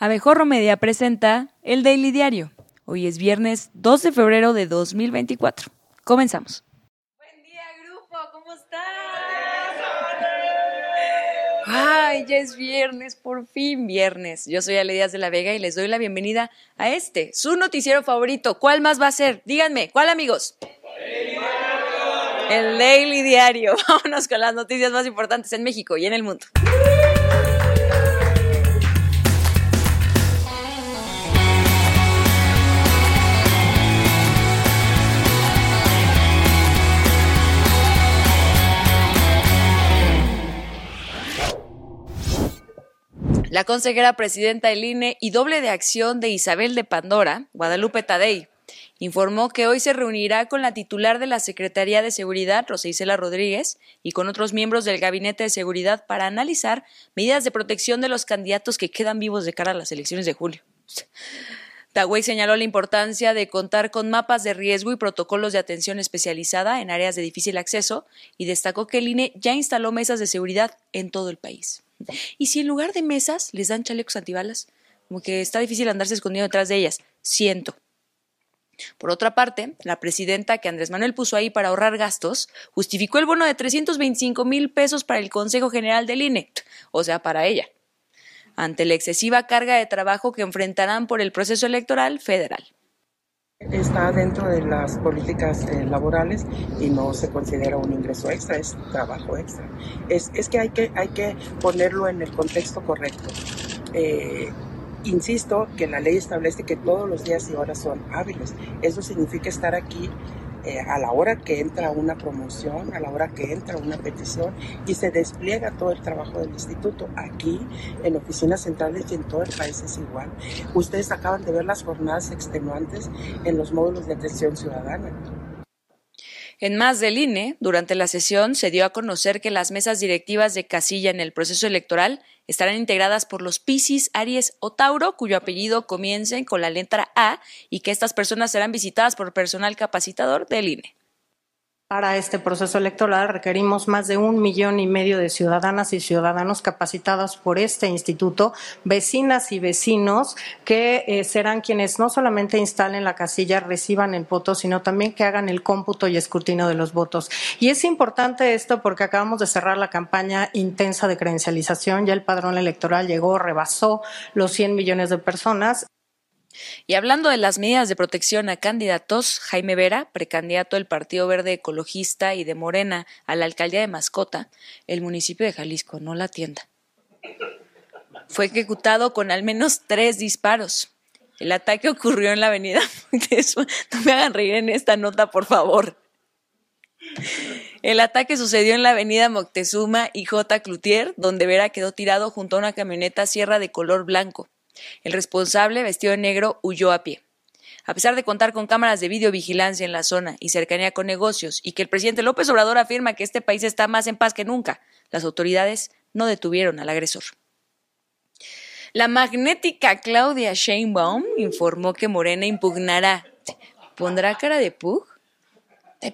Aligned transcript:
Abejorro 0.00 0.46
Media 0.46 0.76
presenta 0.76 1.48
el 1.60 1.82
Daily 1.82 2.12
Diario. 2.12 2.52
Hoy 2.84 3.08
es 3.08 3.18
viernes 3.18 3.70
2 3.74 4.02
de 4.04 4.12
febrero 4.12 4.52
de 4.52 4.66
2024. 4.66 5.72
Comenzamos. 6.04 6.62
Buen 7.16 7.42
día, 7.42 7.62
grupo, 7.84 8.16
¿cómo 8.30 8.52
están? 8.52 8.80
Ay, 11.66 12.26
ya 12.28 12.36
es 12.36 12.54
viernes, 12.54 13.16
por 13.16 13.48
fin 13.48 13.88
viernes. 13.88 14.46
Yo 14.46 14.62
soy 14.62 14.76
Ale 14.76 14.92
Díaz 14.92 15.10
de 15.10 15.18
la 15.18 15.30
Vega 15.30 15.52
y 15.52 15.58
les 15.58 15.74
doy 15.74 15.88
la 15.88 15.98
bienvenida 15.98 16.52
a 16.76 16.90
este, 16.90 17.32
su 17.34 17.56
noticiero 17.56 18.04
favorito. 18.04 18.60
¿Cuál 18.60 18.80
más 18.80 19.00
va 19.00 19.08
a 19.08 19.12
ser? 19.12 19.42
Díganme, 19.46 19.90
¿cuál 19.90 20.10
amigos? 20.10 20.56
El 22.50 22.78
Daily 22.78 23.22
Diario. 23.22 23.74
Vámonos 23.88 24.28
con 24.28 24.38
las 24.38 24.54
noticias 24.54 24.92
más 24.92 25.06
importantes 25.06 25.52
en 25.52 25.64
México 25.64 25.96
y 25.96 26.06
en 26.06 26.12
el 26.12 26.22
mundo. 26.22 26.46
La 43.58 43.64
consejera 43.64 44.12
presidenta 44.12 44.68
del 44.68 44.84
INE 44.84 45.16
y 45.20 45.30
doble 45.30 45.60
de 45.60 45.68
acción 45.68 46.20
de 46.20 46.28
Isabel 46.28 46.76
de 46.76 46.84
Pandora, 46.84 47.48
Guadalupe 47.52 48.04
Tadei, 48.04 48.46
informó 49.00 49.48
que 49.48 49.66
hoy 49.66 49.80
se 49.80 49.92
reunirá 49.92 50.46
con 50.46 50.62
la 50.62 50.74
titular 50.74 51.18
de 51.18 51.26
la 51.26 51.40
Secretaría 51.40 52.00
de 52.00 52.12
Seguridad, 52.12 52.66
Rosa 52.68 52.86
Isela 52.86 53.16
Rodríguez, 53.16 53.80
y 54.04 54.12
con 54.12 54.28
otros 54.28 54.52
miembros 54.52 54.84
del 54.84 55.00
Gabinete 55.00 55.42
de 55.42 55.50
Seguridad 55.50 56.06
para 56.06 56.28
analizar 56.28 56.84
medidas 57.16 57.42
de 57.42 57.50
protección 57.50 58.00
de 58.00 58.08
los 58.08 58.26
candidatos 58.26 58.78
que 58.78 58.92
quedan 58.92 59.18
vivos 59.18 59.44
de 59.44 59.52
cara 59.52 59.72
a 59.72 59.74
las 59.74 59.90
elecciones 59.90 60.24
de 60.24 60.34
julio. 60.34 60.62
Tagüey 61.92 62.22
señaló 62.22 62.54
la 62.54 62.62
importancia 62.62 63.34
de 63.34 63.48
contar 63.48 63.90
con 63.90 64.08
mapas 64.08 64.44
de 64.44 64.54
riesgo 64.54 64.92
y 64.92 64.96
protocolos 64.96 65.52
de 65.52 65.58
atención 65.58 65.98
especializada 65.98 66.80
en 66.80 66.92
áreas 66.92 67.16
de 67.16 67.22
difícil 67.22 67.58
acceso 67.58 68.06
y 68.36 68.44
destacó 68.44 68.86
que 68.86 68.98
el 68.98 69.08
INE 69.08 69.32
ya 69.34 69.52
instaló 69.52 69.90
mesas 69.90 70.20
de 70.20 70.28
seguridad 70.28 70.78
en 70.92 71.10
todo 71.10 71.28
el 71.28 71.38
país. 71.38 71.82
Y 72.38 72.46
si 72.46 72.60
en 72.60 72.68
lugar 72.68 72.92
de 72.92 73.02
mesas 73.02 73.50
les 73.52 73.68
dan 73.68 73.84
chalecos 73.84 74.16
antibalas, 74.16 74.68
como 75.08 75.20
que 75.20 75.40
está 75.40 75.58
difícil 75.58 75.88
andarse 75.88 76.14
escondido 76.14 76.44
detrás 76.44 76.68
de 76.68 76.76
ellas, 76.76 76.98
siento. 77.22 77.76
Por 78.96 79.10
otra 79.10 79.34
parte, 79.34 79.74
la 79.82 79.98
presidenta 79.98 80.58
que 80.58 80.68
Andrés 80.68 80.90
Manuel 80.90 81.14
puso 81.14 81.36
ahí 81.36 81.50
para 81.50 81.68
ahorrar 81.68 81.98
gastos, 81.98 82.48
justificó 82.72 83.18
el 83.18 83.26
bono 83.26 83.44
de 83.44 83.54
325 83.54 84.44
mil 84.44 84.70
pesos 84.72 85.02
para 85.02 85.18
el 85.18 85.30
Consejo 85.30 85.70
General 85.70 86.06
del 86.06 86.22
INE, 86.22 86.52
o 86.92 87.02
sea, 87.02 87.20
para 87.20 87.46
ella, 87.46 87.68
ante 88.54 88.84
la 88.84 88.94
excesiva 88.94 89.46
carga 89.46 89.76
de 89.76 89.86
trabajo 89.86 90.32
que 90.32 90.42
enfrentarán 90.42 91.06
por 91.06 91.20
el 91.20 91.32
proceso 91.32 91.66
electoral 91.66 92.20
federal. 92.20 92.64
Está 93.72 94.12
dentro 94.12 94.48
de 94.48 94.62
las 94.62 94.98
políticas 94.98 95.66
eh, 95.66 95.84
laborales 95.84 96.46
y 96.78 96.90
no 96.90 97.12
se 97.12 97.28
considera 97.28 97.76
un 97.76 97.92
ingreso 97.92 98.30
extra, 98.30 98.56
es 98.56 98.78
trabajo 98.92 99.36
extra. 99.36 99.68
Es, 100.08 100.30
es 100.32 100.48
que, 100.48 100.60
hay 100.60 100.68
que 100.68 100.92
hay 100.94 101.08
que 101.08 101.36
ponerlo 101.60 102.06
en 102.06 102.22
el 102.22 102.30
contexto 102.30 102.80
correcto. 102.82 103.28
Eh, 103.94 104.52
insisto 105.02 105.66
que 105.76 105.88
la 105.88 105.98
ley 105.98 106.16
establece 106.16 106.62
que 106.62 106.76
todos 106.76 107.08
los 107.08 107.24
días 107.24 107.50
y 107.50 107.56
horas 107.56 107.80
son 107.80 108.00
hábiles. 108.12 108.54
Eso 108.80 109.02
significa 109.02 109.48
estar 109.48 109.74
aquí 109.74 110.08
eh, 110.68 110.80
a 110.80 110.98
la 110.98 111.12
hora 111.12 111.36
que 111.36 111.60
entra 111.60 111.90
una 111.90 112.18
promoción, 112.18 112.92
a 112.92 113.00
la 113.00 113.08
hora 113.08 113.28
que 113.28 113.54
entra 113.54 113.78
una 113.78 113.96
petición 113.96 114.52
y 114.86 114.94
se 114.94 115.10
despliega 115.10 115.70
todo 115.70 115.92
el 115.92 116.02
trabajo 116.02 116.40
del 116.40 116.50
instituto. 116.50 117.08
Aquí, 117.16 117.58
en 118.04 118.16
oficinas 118.16 118.60
centrales 118.60 119.10
y 119.10 119.14
en 119.14 119.24
todo 119.24 119.42
el 119.44 119.52
país 119.56 119.82
es 119.82 119.96
igual. 119.96 120.28
Ustedes 120.74 121.10
acaban 121.10 121.42
de 121.42 121.52
ver 121.52 121.64
las 121.64 121.84
jornadas 121.84 122.30
extenuantes 122.32 123.10
en 123.44 123.56
los 123.56 123.72
módulos 123.72 124.06
de 124.06 124.12
atención 124.12 124.58
ciudadana. 124.58 125.10
En 126.60 126.76
más 126.76 126.98
del 126.98 127.18
INE, 127.18 127.56
durante 127.60 127.94
la 127.94 128.08
sesión 128.08 128.56
se 128.56 128.72
dio 128.72 128.84
a 128.84 128.90
conocer 128.90 129.40
que 129.40 129.52
las 129.52 129.70
mesas 129.70 130.00
directivas 130.00 130.54
de 130.54 130.66
casilla 130.66 131.10
en 131.10 131.20
el 131.20 131.32
proceso 131.32 131.68
electoral 131.68 132.20
estarán 132.48 132.74
integradas 132.74 133.26
por 133.26 133.42
los 133.42 133.60
Piscis, 133.60 134.10
Aries 134.12 134.54
o 134.58 134.72
Tauro, 134.72 135.16
cuyo 135.16 135.36
apellido 135.36 135.86
comiencen 135.86 136.44
con 136.44 136.60
la 136.60 136.70
letra 136.70 137.12
A, 137.14 137.40
y 137.70 137.80
que 137.80 137.92
estas 137.92 138.12
personas 138.12 138.50
serán 138.50 138.72
visitadas 138.72 139.14
por 139.14 139.32
personal 139.32 139.76
capacitador 139.76 140.48
del 140.48 140.68
INE. 140.68 140.97
Para 141.88 142.18
este 142.18 142.38
proceso 142.38 142.76
electoral 142.76 143.30
requerimos 143.30 143.88
más 143.88 144.06
de 144.08 144.18
un 144.18 144.42
millón 144.42 144.78
y 144.78 144.86
medio 144.86 145.16
de 145.16 145.30
ciudadanas 145.30 145.94
y 145.94 146.00
ciudadanos 146.00 146.60
capacitados 146.60 147.38
por 147.38 147.58
este 147.58 147.86
instituto, 147.86 148.52
vecinas 148.84 149.52
y 149.52 149.58
vecinos 149.58 150.36
que 150.66 151.04
eh, 151.08 151.24
serán 151.24 151.62
quienes 151.62 151.98
no 151.98 152.10
solamente 152.10 152.58
instalen 152.58 153.04
la 153.04 153.14
casilla, 153.14 153.60
reciban 153.60 154.12
el 154.12 154.24
voto, 154.24 154.54
sino 154.54 154.82
también 154.82 155.14
que 155.14 155.24
hagan 155.24 155.48
el 155.48 155.62
cómputo 155.62 156.08
y 156.08 156.18
escrutinio 156.18 156.68
de 156.68 156.74
los 156.74 156.92
votos. 156.92 157.30
Y 157.58 157.70
es 157.70 157.82
importante 157.84 158.52
esto 158.52 158.82
porque 158.82 159.04
acabamos 159.04 159.38
de 159.38 159.46
cerrar 159.46 159.78
la 159.78 159.88
campaña 159.88 160.50
intensa 160.52 161.08
de 161.08 161.16
credencialización, 161.16 162.04
ya 162.04 162.12
el 162.12 162.22
padrón 162.22 162.58
electoral 162.58 163.06
llegó, 163.06 163.38
rebasó 163.38 164.02
los 164.34 164.52
100 164.52 164.74
millones 164.74 165.08
de 165.08 165.16
personas. 165.16 165.86
Y 166.86 166.94
hablando 166.94 167.28
de 167.28 167.36
las 167.36 167.58
medidas 167.58 167.88
de 167.88 167.96
protección 167.96 168.48
a 168.48 168.56
candidatos, 168.56 169.40
Jaime 169.40 169.74
Vera, 169.74 170.10
precandidato 170.12 170.76
del 170.76 170.86
Partido 170.86 171.26
Verde 171.26 171.54
Ecologista 171.54 172.34
y 172.34 172.44
de 172.44 172.54
Morena 172.54 173.06
a 173.26 173.36
la 173.36 173.44
alcaldía 173.44 173.80
de 173.80 173.88
Mascota, 173.88 174.50
el 174.86 175.00
municipio 175.00 175.46
de 175.46 175.52
Jalisco 175.52 176.00
no 176.00 176.14
la 176.14 176.24
atienda. 176.24 176.68
Fue 178.28 178.46
ejecutado 178.46 179.12
con 179.12 179.30
al 179.30 179.42
menos 179.42 179.82
tres 179.86 180.18
disparos. 180.18 180.90
El 181.38 181.52
ataque 181.52 181.88
ocurrió 181.88 182.32
en 182.32 182.40
la 182.40 182.48
avenida. 182.48 182.80
no 183.12 184.00
me 184.02 184.12
hagan 184.12 184.34
reír 184.34 184.54
en 184.54 184.68
esta 184.68 184.96
nota, 184.96 185.30
por 185.30 185.46
favor. 185.46 185.96
El 187.82 188.00
ataque 188.00 188.36
sucedió 188.36 188.74
en 188.74 188.82
la 188.82 188.90
avenida 188.90 189.28
Moctezuma 189.28 190.10
y 190.12 190.24
J. 190.24 190.60
Cloutier, 190.60 191.14
donde 191.16 191.46
Vera 191.46 191.68
quedó 191.68 191.92
tirado 191.92 192.30
junto 192.30 192.56
a 192.56 192.58
una 192.58 192.72
camioneta 192.72 193.26
sierra 193.26 193.58
de 193.58 193.70
color 193.70 194.04
blanco. 194.04 194.48
El 195.02 195.12
responsable, 195.12 195.82
vestido 195.82 196.10
de 196.12 196.18
negro, 196.18 196.58
huyó 196.62 196.92
a 196.92 197.02
pie. 197.04 197.22
A 197.84 197.94
pesar 197.94 198.14
de 198.16 198.22
contar 198.22 198.52
con 198.52 198.66
cámaras 198.66 199.00
de 199.00 199.08
videovigilancia 199.08 199.84
en 199.84 199.92
la 199.92 200.02
zona 200.02 200.36
y 200.40 200.50
cercanía 200.50 200.90
con 200.90 201.06
negocios, 201.06 201.60
y 201.62 201.72
que 201.72 201.82
el 201.82 201.88
presidente 201.88 202.22
López 202.22 202.48
Obrador 202.50 202.76
afirma 202.78 203.14
que 203.14 203.24
este 203.24 203.40
país 203.40 203.62
está 203.62 203.88
más 203.88 204.06
en 204.06 204.16
paz 204.16 204.34
que 204.34 204.44
nunca, 204.44 204.80
las 205.10 205.24
autoridades 205.24 205.90
no 206.12 206.26
detuvieron 206.26 206.80
al 206.80 206.88
agresor. 206.88 207.24
La 208.92 209.08
magnética 209.08 210.00
Claudia 210.00 210.52
Sheinbaum 210.54 211.24
informó 211.36 211.92
que 211.92 212.08
Morena 212.08 212.46
impugnará. 212.46 213.26
¿Pondrá 213.96 214.34
cara 214.36 214.58
de 214.58 214.70
pug? 214.70 215.06
De 216.00 216.12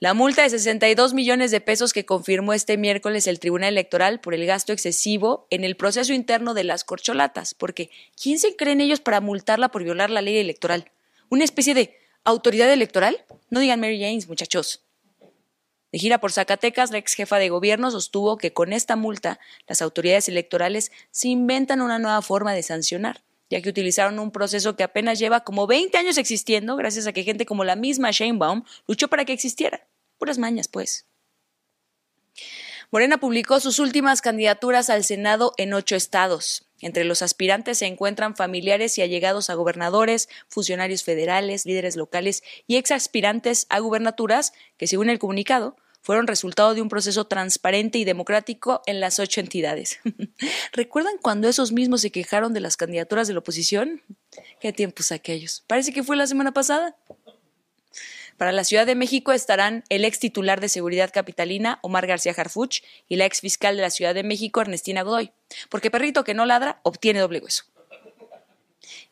la 0.00 0.14
multa 0.14 0.44
de 0.44 0.50
62 0.50 1.12
millones 1.12 1.50
de 1.50 1.60
pesos 1.60 1.92
que 1.92 2.06
confirmó 2.06 2.52
este 2.52 2.76
miércoles 2.76 3.26
el 3.26 3.40
Tribunal 3.40 3.70
Electoral 3.70 4.20
por 4.20 4.32
el 4.32 4.46
gasto 4.46 4.72
excesivo 4.72 5.48
en 5.50 5.64
el 5.64 5.76
proceso 5.76 6.12
interno 6.12 6.54
de 6.54 6.62
las 6.62 6.84
corcholatas, 6.84 7.54
porque 7.54 7.90
¿quién 8.20 8.38
se 8.38 8.54
creen 8.54 8.80
ellos 8.80 9.00
para 9.00 9.20
multarla 9.20 9.70
por 9.70 9.82
violar 9.82 10.10
la 10.10 10.22
ley 10.22 10.36
electoral? 10.38 10.92
¿Una 11.30 11.42
especie 11.42 11.74
de 11.74 11.98
autoridad 12.22 12.72
electoral? 12.72 13.24
No 13.50 13.58
digan 13.58 13.80
Mary 13.80 14.00
James, 14.00 14.28
muchachos. 14.28 14.84
De 15.90 15.98
gira 15.98 16.18
por 16.18 16.30
Zacatecas, 16.30 16.92
la 16.92 16.98
ex 16.98 17.14
jefa 17.14 17.38
de 17.38 17.48
gobierno 17.48 17.90
sostuvo 17.90 18.38
que 18.38 18.52
con 18.52 18.72
esta 18.72 18.94
multa 18.94 19.40
las 19.66 19.82
autoridades 19.82 20.28
electorales 20.28 20.92
se 21.10 21.26
inventan 21.26 21.80
una 21.80 21.98
nueva 21.98 22.22
forma 22.22 22.52
de 22.52 22.62
sancionar, 22.62 23.24
ya 23.50 23.60
que 23.60 23.68
utilizaron 23.68 24.18
un 24.18 24.30
proceso 24.30 24.76
que 24.76 24.82
apenas 24.82 25.18
lleva 25.18 25.40
como 25.40 25.66
20 25.66 25.96
años 25.96 26.18
existiendo 26.18 26.76
gracias 26.76 27.06
a 27.06 27.12
que 27.12 27.24
gente 27.24 27.46
como 27.46 27.64
la 27.64 27.76
misma 27.76 28.10
Sheinbaum 28.10 28.64
luchó 28.86 29.08
para 29.08 29.24
que 29.24 29.32
existiera. 29.32 29.86
Puras 30.18 30.38
mañas, 30.38 30.68
pues. 30.68 31.06
Morena 32.90 33.18
publicó 33.18 33.60
sus 33.60 33.78
últimas 33.78 34.22
candidaturas 34.22 34.88
al 34.88 35.04
Senado 35.04 35.52
en 35.58 35.74
ocho 35.74 35.94
estados. 35.94 36.64
Entre 36.80 37.04
los 37.04 37.22
aspirantes 37.22 37.78
se 37.78 37.86
encuentran 37.86 38.36
familiares 38.36 38.96
y 38.96 39.02
allegados 39.02 39.50
a 39.50 39.54
gobernadores, 39.54 40.28
funcionarios 40.48 41.02
federales, 41.02 41.66
líderes 41.66 41.96
locales 41.96 42.42
y 42.66 42.76
ex 42.76 42.92
aspirantes 42.92 43.66
a 43.68 43.80
gubernaturas 43.80 44.52
que, 44.78 44.86
según 44.86 45.10
el 45.10 45.18
comunicado, 45.18 45.76
fueron 46.08 46.26
resultado 46.26 46.72
de 46.72 46.80
un 46.80 46.88
proceso 46.88 47.26
transparente 47.26 47.98
y 47.98 48.06
democrático 48.06 48.80
en 48.86 48.98
las 48.98 49.18
ocho 49.18 49.40
entidades. 49.40 50.00
¿Recuerdan 50.72 51.18
cuando 51.20 51.50
esos 51.50 51.70
mismos 51.70 52.00
se 52.00 52.10
quejaron 52.10 52.54
de 52.54 52.60
las 52.60 52.78
candidaturas 52.78 53.28
de 53.28 53.34
la 53.34 53.40
oposición? 53.40 54.00
¿Qué 54.58 54.72
tiempos 54.72 55.12
aquellos? 55.12 55.64
Parece 55.66 55.92
que 55.92 56.02
fue 56.02 56.16
la 56.16 56.26
semana 56.26 56.54
pasada. 56.54 56.96
Para 58.38 58.52
la 58.52 58.64
Ciudad 58.64 58.86
de 58.86 58.94
México 58.94 59.32
estarán 59.32 59.84
el 59.90 60.06
ex 60.06 60.18
titular 60.18 60.62
de 60.62 60.70
Seguridad 60.70 61.10
Capitalina, 61.12 61.78
Omar 61.82 62.06
García 62.06 62.32
Harfuch, 62.34 62.80
y 63.06 63.16
la 63.16 63.26
ex 63.26 63.42
fiscal 63.42 63.76
de 63.76 63.82
la 63.82 63.90
Ciudad 63.90 64.14
de 64.14 64.22
México, 64.22 64.62
Ernestina 64.62 65.02
Godoy, 65.02 65.30
porque 65.68 65.90
perrito 65.90 66.24
que 66.24 66.32
no 66.32 66.46
ladra 66.46 66.80
obtiene 66.84 67.20
doble 67.20 67.40
hueso. 67.40 67.64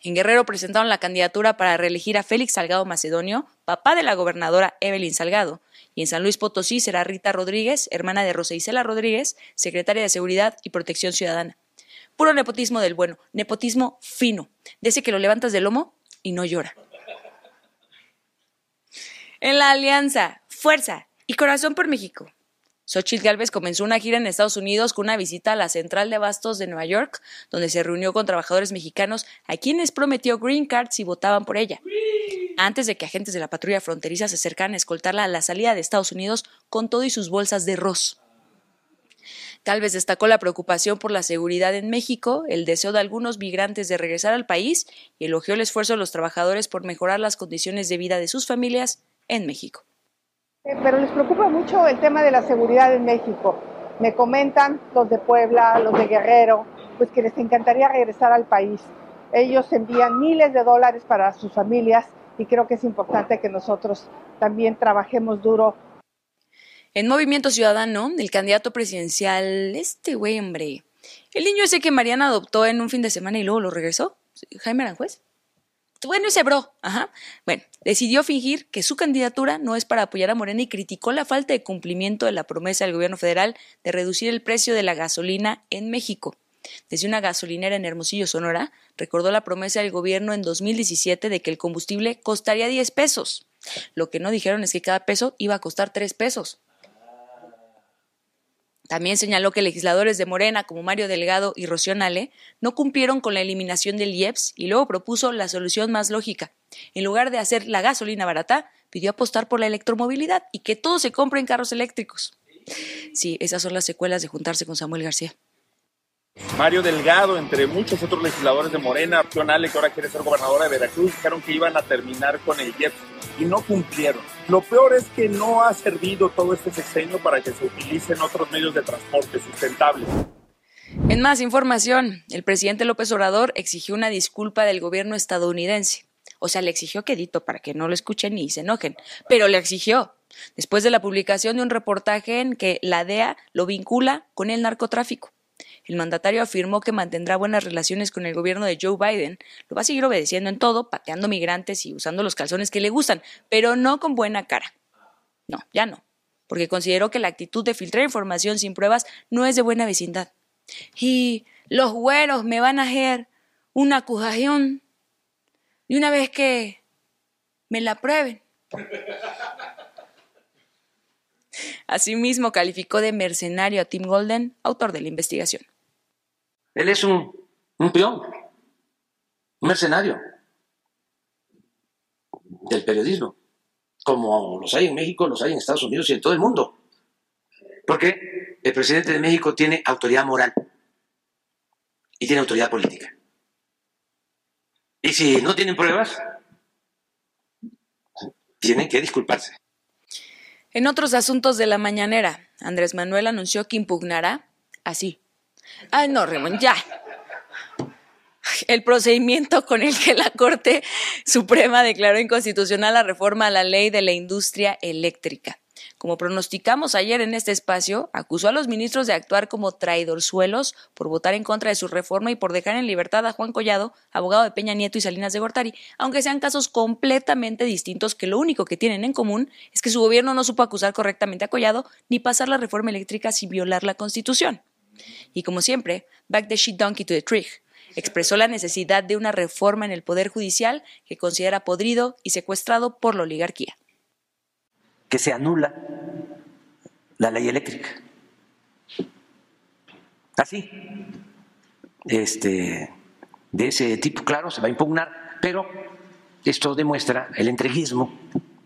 En 0.03 0.15
Guerrero 0.15 0.47
presentaron 0.47 0.89
la 0.89 0.97
candidatura 0.97 1.59
para 1.59 1.77
reelegir 1.77 2.17
a 2.17 2.23
Félix 2.23 2.55
Salgado 2.55 2.87
Macedonio, 2.87 3.47
papá 3.67 3.97
de 3.97 4.05
la 4.05 4.15
gobernadora 4.15 4.79
Evelyn 4.81 5.13
Salgado, 5.13 5.61
y 5.95 6.03
en 6.03 6.07
San 6.07 6.23
Luis 6.23 6.39
Potosí 6.39 6.81
será 6.81 7.05
Rita 7.05 7.33
Rodríguez, 7.33 7.89
hermana 7.91 8.25
de 8.25 8.33
Rosa 8.33 8.55
Isela 8.55 8.83
Rodríguez, 8.83 9.37
secretaria 9.57 10.03
de 10.03 10.09
Seguridad 10.09 10.57
y 10.63 10.71
Protección 10.71 11.13
Ciudadana. 11.13 11.59
Puro 12.17 12.33
nepotismo 12.33 12.81
del 12.81 12.95
bueno, 12.95 13.19
nepotismo 13.33 13.99
fino, 14.01 14.49
de 14.81 15.03
que 15.03 15.13
lo 15.13 15.19
levantas 15.19 15.53
del 15.53 15.65
lomo 15.65 15.95
y 16.23 16.33
no 16.33 16.45
llora. 16.45 16.75
En 19.41 19.59
la 19.59 19.73
alianza, 19.73 20.43
fuerza 20.49 21.09
y 21.27 21.35
corazón 21.35 21.75
por 21.75 21.89
México. 21.89 22.33
Xochitl 22.87 23.25
Gálvez 23.25 23.51
comenzó 23.51 23.83
una 23.83 23.99
gira 23.99 24.17
en 24.17 24.29
Estados 24.29 24.57
Unidos 24.57 24.93
con 24.93 25.07
una 25.07 25.17
visita 25.17 25.53
a 25.53 25.57
la 25.57 25.69
central 25.69 26.09
de 26.09 26.17
abastos 26.17 26.59
de 26.59 26.69
Nueva 26.69 26.87
York, 26.87 27.21
donde 27.51 27.69
se 27.69 27.83
reunió 27.83 28.13
con 28.13 28.27
trabajadores 28.27 28.71
mexicanos 28.71 29.27
a 29.47 29.57
quienes 29.57 29.91
prometió 29.91 30.39
green 30.39 30.67
cards 30.67 30.95
si 30.95 31.03
votaban 31.03 31.45
por 31.45 31.57
ella. 31.57 31.81
Antes 32.57 32.87
de 32.87 32.97
que 32.97 33.05
agentes 33.05 33.35
de 33.35 33.41
la 33.41 33.49
patrulla 33.49 33.81
fronteriza 33.81 34.29
se 34.29 34.37
acercaran 34.37 34.75
a 34.75 34.79
escoltarla 34.79 35.25
a 35.25 35.29
la 35.29 35.43
salida 35.43 35.75
de 35.75 35.81
Estados 35.81 36.13
Unidos 36.13 36.45
con 36.71 36.89
todo 36.89 37.05
y 37.05 37.11
sus 37.11 37.29
bolsas 37.29 37.67
de 37.67 37.75
arroz. 37.75 38.21
Galvez 39.65 39.93
destacó 39.93 40.27
la 40.27 40.39
preocupación 40.39 40.99
por 40.99 41.11
la 41.11 41.23
seguridad 41.23 41.75
en 41.75 41.91
México, 41.91 42.45
el 42.49 42.65
deseo 42.65 42.93
de 42.93 43.01
algunos 43.01 43.39
migrantes 43.39 43.89
de 43.89 43.99
regresar 43.99 44.33
al 44.33 44.47
país 44.47 44.87
y 45.19 45.27
elogió 45.27 45.55
el 45.55 45.61
esfuerzo 45.61 45.95
de 45.95 45.99
los 45.99 46.13
trabajadores 46.13 46.69
por 46.69 46.85
mejorar 46.85 47.21
las 47.21 47.37
condiciones 47.37 47.89
de 47.89 47.99
vida 47.99 48.19
de 48.19 48.29
sus 48.29 48.47
familias 48.47 49.03
en 49.29 49.45
México. 49.47 49.85
Eh, 50.65 50.77
pero 50.83 50.99
les 50.99 51.11
preocupa 51.11 51.49
mucho 51.49 51.87
el 51.87 51.99
tema 52.01 52.23
de 52.23 52.31
la 52.31 52.43
seguridad 52.43 52.95
en 52.95 53.05
México. 53.05 53.61
Me 53.99 54.15
comentan 54.15 54.81
los 54.95 55.11
de 55.11 55.19
Puebla, 55.19 55.79
los 55.81 55.99
de 55.99 56.07
Guerrero, 56.07 56.65
pues 56.97 57.11
que 57.11 57.23
les 57.23 57.37
encantaría 57.37 57.89
regresar 57.89 58.33
al 58.33 58.47
país. 58.47 58.81
Ellos 59.33 59.71
envían 59.73 60.19
miles 60.19 60.53
de 60.53 60.63
dólares 60.63 61.03
para 61.07 61.33
sus 61.33 61.53
familias 61.53 62.07
y 62.39 62.47
creo 62.47 62.67
que 62.67 62.75
es 62.75 62.85
importante 62.85 63.41
que 63.41 63.49
nosotros 63.49 64.09
también 64.39 64.77
trabajemos 64.77 65.43
duro. 65.43 65.77
En 66.95 67.09
Movimiento 67.09 67.51
Ciudadano, 67.51 68.11
el 68.19 68.31
candidato 68.31 68.73
presidencial, 68.73 69.77
este 69.77 70.15
güey, 70.15 70.39
hombre, 70.39 70.83
el 71.35 71.45
niño 71.45 71.65
ese 71.65 71.81
que 71.81 71.91
Mariana 71.91 72.29
adoptó 72.29 72.67
en 72.67 72.81
un 72.81 72.91
fin 72.91 73.03
de 73.03 73.11
semana 73.11 73.39
y 73.39 73.43
luego 73.43 73.61
lo 73.61 73.71
regresó, 73.71 74.17
Jaime 74.61 74.85
Aranjuez. 74.85 75.21
Bueno, 76.05 76.29
ese 76.29 76.43
bro, 76.43 76.73
ajá. 76.83 77.11
Bueno, 77.47 77.63
decidió 77.85 78.23
fingir 78.23 78.67
que 78.67 78.83
su 78.83 78.97
candidatura 78.97 79.59
no 79.59 79.77
es 79.77 79.85
para 79.85 80.03
apoyar 80.03 80.31
a 80.31 80.35
Morena 80.35 80.63
y 80.63 80.69
criticó 80.69 81.11
la 81.13 81.25
falta 81.25 81.53
de 81.53 81.63
cumplimiento 81.63 82.27
de 82.27 82.33
la 82.33 82.45
promesa 82.45 82.85
del 82.85 82.95
gobierno 82.95 83.17
federal 83.17 83.57
de 83.83 83.93
reducir 83.93 84.29
el 84.29 84.43
precio 84.43 84.75
de 84.75 84.83
la 84.83 84.95
gasolina 84.95 85.65
en 85.71 85.91
México. 85.91 86.37
Desde 86.89 87.07
una 87.07 87.21
gasolinera 87.21 87.77
en 87.77 87.85
Hermosillo, 87.85 88.27
Sonora, 88.27 88.73
recordó 88.97 89.31
la 89.31 89.45
promesa 89.45 89.81
del 89.81 89.91
gobierno 89.91 90.33
en 90.33 90.43
2017 90.43 91.29
de 91.29 91.41
que 91.41 91.51
el 91.51 91.59
combustible 91.59 92.21
costaría 92.21 92.69
10 92.69 92.91
pesos. 92.91 93.47
Lo 93.95 94.11
que 94.11 94.21
no 94.21 94.31
dijeron 94.31 94.63
es 94.65 94.73
que 94.73 94.83
cada 94.83 95.07
peso 95.07 95.35
iba 95.39 95.55
a 95.55 95.61
costar 95.61 95.93
3 95.93 96.15
pesos. 96.15 96.61
También 98.89 99.17
señaló 99.17 99.51
que 99.51 99.63
legisladores 99.63 100.17
de 100.17 100.27
Morena 100.27 100.65
como 100.65 100.83
Mario 100.83 101.09
Delgado 101.09 101.53
y 101.57 101.67
Rocío 101.67 101.95
Nale 101.95 102.31
no 102.61 102.75
cumplieron 102.75 103.21
con 103.21 103.35
la 103.35 103.41
eliminación 103.41 103.97
del 103.97 104.15
IEPS 104.15 104.53
y 104.55 104.69
luego 104.69 104.87
propuso 104.87 105.33
la 105.33 105.49
solución 105.49 105.91
más 105.91 106.11
lógica. 106.11 106.53
En 106.95 107.05
lugar 107.05 107.31
de 107.31 107.39
hacer 107.39 107.67
la 107.67 107.83
gasolina 107.83 108.25
barata, 108.25 108.71
pidió 108.91 109.11
apostar 109.11 109.49
por 109.49 109.61
la 109.61 109.67
electromovilidad 109.67 110.45
y 110.53 110.61
que 110.61 110.77
todo 110.77 110.99
se 110.99 111.11
compre 111.11 111.41
en 111.41 111.47
carros 111.47 111.73
eléctricos. 111.73 112.39
Sí, 113.13 113.37
esas 113.41 113.63
son 113.63 113.75
las 113.75 113.85
secuelas 113.85 114.23
de 114.23 114.29
juntarse 114.29 114.67
con 114.67 114.77
Samuel 114.77 115.03
García. 115.03 115.35
Mario 116.57 116.83
Delgado, 116.83 117.37
entre 117.37 117.67
muchos 117.67 118.03
otros 118.03 118.23
legisladores 118.23 118.73
de 118.73 118.79
Morena, 118.79 119.21
Rocío 119.21 119.45
Nale, 119.45 119.69
que 119.69 119.77
ahora 119.77 119.91
quiere 119.91 120.09
ser 120.09 120.23
gobernadora 120.23 120.65
de 120.65 120.71
Veracruz, 120.71 121.13
dijeron 121.15 121.43
que 121.43 121.53
iban 121.53 121.77
a 121.77 121.83
terminar 121.83 122.41
con 122.41 122.59
el 122.59 122.75
IEPS 122.79 122.95
y 123.39 123.45
no 123.45 123.61
cumplieron. 123.61 124.23
Lo 124.49 124.63
peor 124.63 124.95
es 124.95 125.05
que 125.15 125.29
no 125.29 125.63
ha 125.63 125.75
servido 125.75 126.31
todo 126.31 126.55
este 126.55 126.71
sexenio 126.71 127.19
para 127.19 127.43
que 127.43 127.53
se 127.53 127.67
utilicen 127.67 128.21
otros 128.23 128.51
medios 128.51 128.73
de 128.75 128.81
transporte 128.81 129.39
sustentables. 129.39 130.09
En 131.11 131.21
más 131.21 131.43
información, 131.43 132.25
el 132.31 132.43
presidente 132.43 132.87
López 132.87 133.13
Obrador 133.13 133.53
exigió 133.55 133.95
una 133.95 134.09
disculpa 134.09 134.65
del 134.65 134.81
gobierno 134.81 135.15
estadounidense. 135.15 136.07
O 136.39 136.49
sea, 136.49 136.63
le 136.63 136.71
exigió 136.71 137.05
quedito 137.05 137.45
para 137.45 137.59
que 137.59 137.75
no 137.75 137.87
lo 137.87 137.93
escuchen 137.93 138.35
ni 138.35 138.49
se 138.49 138.61
enojen, 138.61 138.97
pero 139.29 139.49
le 139.49 139.59
exigió. 139.59 140.15
Después 140.57 140.83
de 140.85 140.91
la 140.91 141.03
publicación 141.03 141.57
de 141.57 141.63
un 141.63 141.71
reportaje 141.71 142.41
en 142.41 142.57
que 142.57 142.79
la 142.83 143.05
DEA 143.05 143.37
lo 143.53 143.67
vincula 143.67 144.27
con 144.33 144.49
el 144.49 144.63
narcotráfico. 144.63 145.36
El 145.87 145.97
mandatario 145.97 146.43
afirmó 146.43 146.81
que 146.81 146.91
mantendrá 146.91 147.37
buenas 147.37 147.63
relaciones 147.63 148.11
con 148.11 148.27
el 148.27 148.35
gobierno 148.35 148.67
de 148.67 148.77
Joe 148.81 148.97
Biden, 148.99 149.39
lo 149.69 149.77
va 149.77 149.83
a 149.83 149.85
seguir 149.85 150.05
obedeciendo 150.05 150.51
en 150.51 150.59
todo, 150.59 150.91
pateando 150.91 151.29
migrantes 151.29 151.87
y 151.87 151.95
usando 151.95 152.25
los 152.25 152.35
calzones 152.35 152.73
que 152.73 152.81
le 152.81 152.91
gustan, 152.91 153.23
pero 153.49 153.77
no 153.77 154.01
con 154.01 154.17
buena 154.17 154.47
cara. 154.47 154.75
No, 155.47 155.59
ya 155.73 155.87
no, 155.87 156.05
porque 156.49 156.67
consideró 156.67 157.11
que 157.11 157.21
la 157.21 157.29
actitud 157.29 157.65
de 157.65 157.75
filtrar 157.75 158.03
información 158.03 158.59
sin 158.59 158.75
pruebas 158.75 159.07
no 159.31 159.47
es 159.47 159.55
de 159.55 159.63
buena 159.63 159.87
vecindad. 159.87 160.33
Y 160.99 161.47
los 161.69 161.93
güeros 161.93 162.43
me 162.43 162.59
van 162.59 162.81
a 162.81 162.83
hacer 162.83 163.29
una 163.73 163.99
acusación 163.99 164.83
de 165.89 165.99
una 165.99 166.11
vez 166.11 166.31
que 166.31 166.83
me 167.69 167.81
la 167.81 167.95
prueben. 167.95 168.43
Asimismo, 171.87 172.51
calificó 172.51 173.01
de 173.01 173.13
mercenario 173.13 173.81
a 173.81 173.85
Tim 173.85 174.03
Golden, 174.03 174.57
autor 174.65 174.91
de 174.91 175.01
la 175.01 175.09
investigación. 175.09 175.63
Él 176.77 176.91
es 176.91 177.05
un, 177.05 177.33
peón, 177.91 178.21
un 179.61 179.69
mercenario 179.69 180.21
del 182.43 182.85
periodismo, 182.85 183.35
como 184.05 184.61
los 184.61 184.75
hay 184.75 184.89
en 184.89 184.95
México, 184.95 185.27
los 185.27 185.41
hay 185.41 185.53
en 185.53 185.59
Estados 185.59 185.85
Unidos 185.85 186.11
y 186.11 186.13
en 186.13 186.21
todo 186.21 186.35
el 186.35 186.39
mundo. 186.39 186.79
Porque 187.87 188.59
el 188.63 188.73
presidente 188.75 189.13
de 189.13 189.21
México 189.21 189.55
tiene 189.55 189.83
autoridad 189.87 190.27
moral 190.27 190.53
y 192.19 192.27
tiene 192.27 192.41
autoridad 192.41 192.69
política. 192.69 193.11
Y 195.01 195.15
si 195.15 195.41
no 195.41 195.55
tienen 195.55 195.77
pruebas, 195.77 196.19
tienen 198.59 198.91
que 198.91 199.01
disculparse. 199.01 199.57
En 200.73 200.87
otros 200.87 201.15
asuntos 201.15 201.57
de 201.57 201.67
la 201.67 201.79
mañanera, 201.79 202.51
Andrés 202.61 202.95
Manuel 202.95 203.29
anunció 203.29 203.67
que 203.67 203.77
impugnará 203.77 204.51
así 204.85 205.23
Ay, 205.91 206.09
no, 206.09 206.27
Ramón, 206.27 206.59
ya. 206.59 206.75
El 208.69 208.83
procedimiento 208.85 209.65
con 209.67 209.83
el 209.83 209.99
que 209.99 210.15
la 210.15 210.31
Corte 210.31 210.83
Suprema 211.25 211.83
declaró 211.83 212.19
inconstitucional 212.21 212.95
la 212.95 213.03
reforma 213.03 213.47
a 213.47 213.51
la 213.51 213.65
ley 213.65 213.91
de 213.91 214.03
la 214.03 214.13
industria 214.13 214.79
eléctrica. 214.83 215.59
Como 215.99 216.17
pronosticamos 216.17 216.95
ayer 216.95 217.21
en 217.21 217.35
este 217.35 217.53
espacio, 217.53 218.11
acusó 218.13 218.49
a 218.49 218.53
los 218.53 218.69
ministros 218.69 219.07
de 219.07 219.13
actuar 219.13 219.49
como 219.49 219.73
traidorzuelos 219.73 220.75
por 220.95 221.09
votar 221.09 221.35
en 221.35 221.45
contra 221.45 221.71
de 221.71 221.75
su 221.75 221.89
reforma 221.89 222.31
y 222.31 222.37
por 222.37 222.53
dejar 222.53 222.77
en 222.77 222.87
libertad 222.87 223.27
a 223.27 223.33
Juan 223.33 223.53
Collado, 223.53 223.93
abogado 224.11 224.45
de 224.45 224.51
Peña 224.51 224.75
Nieto 224.75 224.99
y 224.99 225.01
Salinas 225.01 225.33
de 225.33 225.41
Gortari, 225.41 225.75
aunque 225.99 226.23
sean 226.23 226.41
casos 226.41 226.69
completamente 226.69 227.65
distintos 227.65 228.15
que 228.15 228.27
lo 228.27 228.39
único 228.39 228.65
que 228.65 228.77
tienen 228.77 229.05
en 229.05 229.13
común 229.13 229.51
es 229.73 229.83
que 229.83 229.91
su 229.91 230.01
gobierno 230.01 230.35
no 230.35 230.45
supo 230.45 230.63
acusar 230.63 230.93
correctamente 230.93 231.45
a 231.45 231.49
Collado 231.49 231.87
ni 232.09 232.19
pasar 232.19 232.49
la 232.49 232.59
reforma 232.59 232.91
eléctrica 232.91 233.33
sin 233.33 233.49
violar 233.49 233.85
la 233.85 233.95
Constitución. 233.95 234.63
Y 235.33 235.43
como 235.43 235.61
siempre, 235.63 236.07
back 236.29 236.49
the 236.49 236.57
shit 236.57 236.77
donkey 236.77 237.05
to 237.05 237.15
the 237.15 237.23
tree. 237.23 237.47
Expresó 237.95 238.37
la 238.37 238.49
necesidad 238.49 239.05
de 239.05 239.17
una 239.17 239.33
reforma 239.33 239.85
en 239.87 239.93
el 239.93 240.03
Poder 240.03 240.29
Judicial 240.29 240.83
que 241.07 241.17
considera 241.17 241.61
podrido 241.61 242.17
y 242.23 242.31
secuestrado 242.31 242.99
por 242.99 243.15
la 243.15 243.23
oligarquía. 243.23 243.77
Que 245.09 245.19
se 245.19 245.33
anula 245.33 245.75
la 247.19 247.31
ley 247.31 247.49
eléctrica. 247.49 247.89
Así. 250.37 250.71
Este, 252.05 252.93
de 253.53 253.69
ese 253.69 253.97
tipo, 253.97 254.25
claro, 254.25 254.51
se 254.51 254.61
va 254.61 254.67
a 254.67 254.71
impugnar, 254.71 255.39
pero 255.41 255.67
esto 256.45 256.75
demuestra 256.75 257.31
el 257.35 257.49
entreguismo 257.49 258.19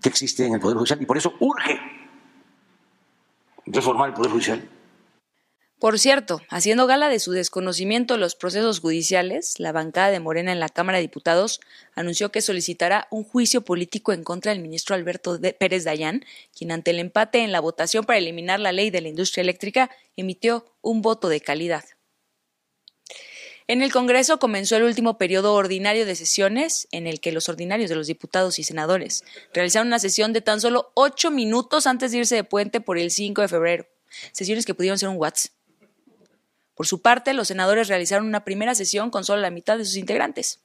que 0.02 0.08
existe 0.08 0.46
en 0.46 0.54
el 0.54 0.60
Poder 0.60 0.76
Judicial 0.76 1.00
y 1.00 1.06
por 1.06 1.16
eso 1.16 1.34
urge 1.40 1.80
reformar 3.66 4.08
el 4.08 4.14
Poder 4.14 4.32
Judicial. 4.32 4.68
Por 5.80 5.99
cierto, 5.99 6.42
haciendo 6.50 6.87
gala 6.87 7.08
de 7.08 7.18
su 7.18 7.32
desconocimiento 7.32 8.12
de 8.12 8.20
los 8.20 8.34
procesos 8.34 8.80
judiciales, 8.80 9.58
la 9.58 9.72
bancada 9.72 10.10
de 10.10 10.20
Morena 10.20 10.52
en 10.52 10.60
la 10.60 10.68
Cámara 10.68 10.99
de 10.99 11.02
Diputados 11.02 11.58
anunció 11.94 12.30
que 12.30 12.42
solicitará 12.42 13.08
un 13.10 13.25
juicio 13.25 13.62
político 13.62 14.12
en 14.12 14.22
contra 14.22 14.52
del 14.52 14.60
ministro 14.60 14.94
Alberto 14.94 15.40
Pérez 15.58 15.84
Dayán, 15.84 16.22
quien 16.54 16.70
ante 16.70 16.90
el 16.90 16.99
empate 16.99 17.38
en 17.38 17.50
la 17.50 17.60
votación 17.60 18.04
para 18.04 18.18
eliminar 18.18 18.60
la 18.60 18.72
ley 18.72 18.90
de 18.90 19.00
la 19.00 19.08
industria 19.08 19.40
eléctrica 19.40 19.90
emitió 20.18 20.66
un 20.82 21.00
voto 21.00 21.30
de 21.30 21.40
calidad. 21.40 21.84
En 23.66 23.80
el 23.80 23.90
Congreso 23.90 24.38
comenzó 24.38 24.76
el 24.76 24.82
último 24.82 25.16
periodo 25.16 25.54
ordinario 25.54 26.04
de 26.04 26.14
sesiones, 26.14 26.88
en 26.90 27.06
el 27.06 27.20
que 27.20 27.32
los 27.32 27.49
ordinarios 27.49 27.88
de 27.88 27.96
los 27.96 28.06
diputados 28.06 28.58
y 28.58 28.64
senadores 28.64 29.25
realizaron 29.54 29.87
una 29.87 29.99
sesión 29.99 30.34
de 30.34 30.42
tan 30.42 30.60
solo 30.60 30.92
ocho 30.92 31.30
minutos 31.30 31.87
antes 31.87 32.12
de 32.12 32.18
irse 32.18 32.34
de 32.34 32.44
puente 32.44 32.82
por 32.82 32.99
el 32.99 33.10
5 33.10 33.40
de 33.40 33.49
febrero. 33.49 33.87
Sesiones 34.32 34.66
que 34.66 34.75
pudieron 34.75 34.99
ser 34.99 35.08
un 35.08 35.16
WhatsApp. 35.16 35.60
Por 36.80 36.87
su 36.87 37.02
parte, 37.02 37.34
los 37.34 37.49
senadores 37.49 37.88
realizaron 37.88 38.26
una 38.26 38.42
primera 38.42 38.75
sesión 38.75 39.10
con 39.10 39.22
solo 39.22 39.42
la 39.42 39.50
mitad 39.50 39.76
de 39.76 39.84
sus 39.84 39.96
integrantes. 39.96 40.60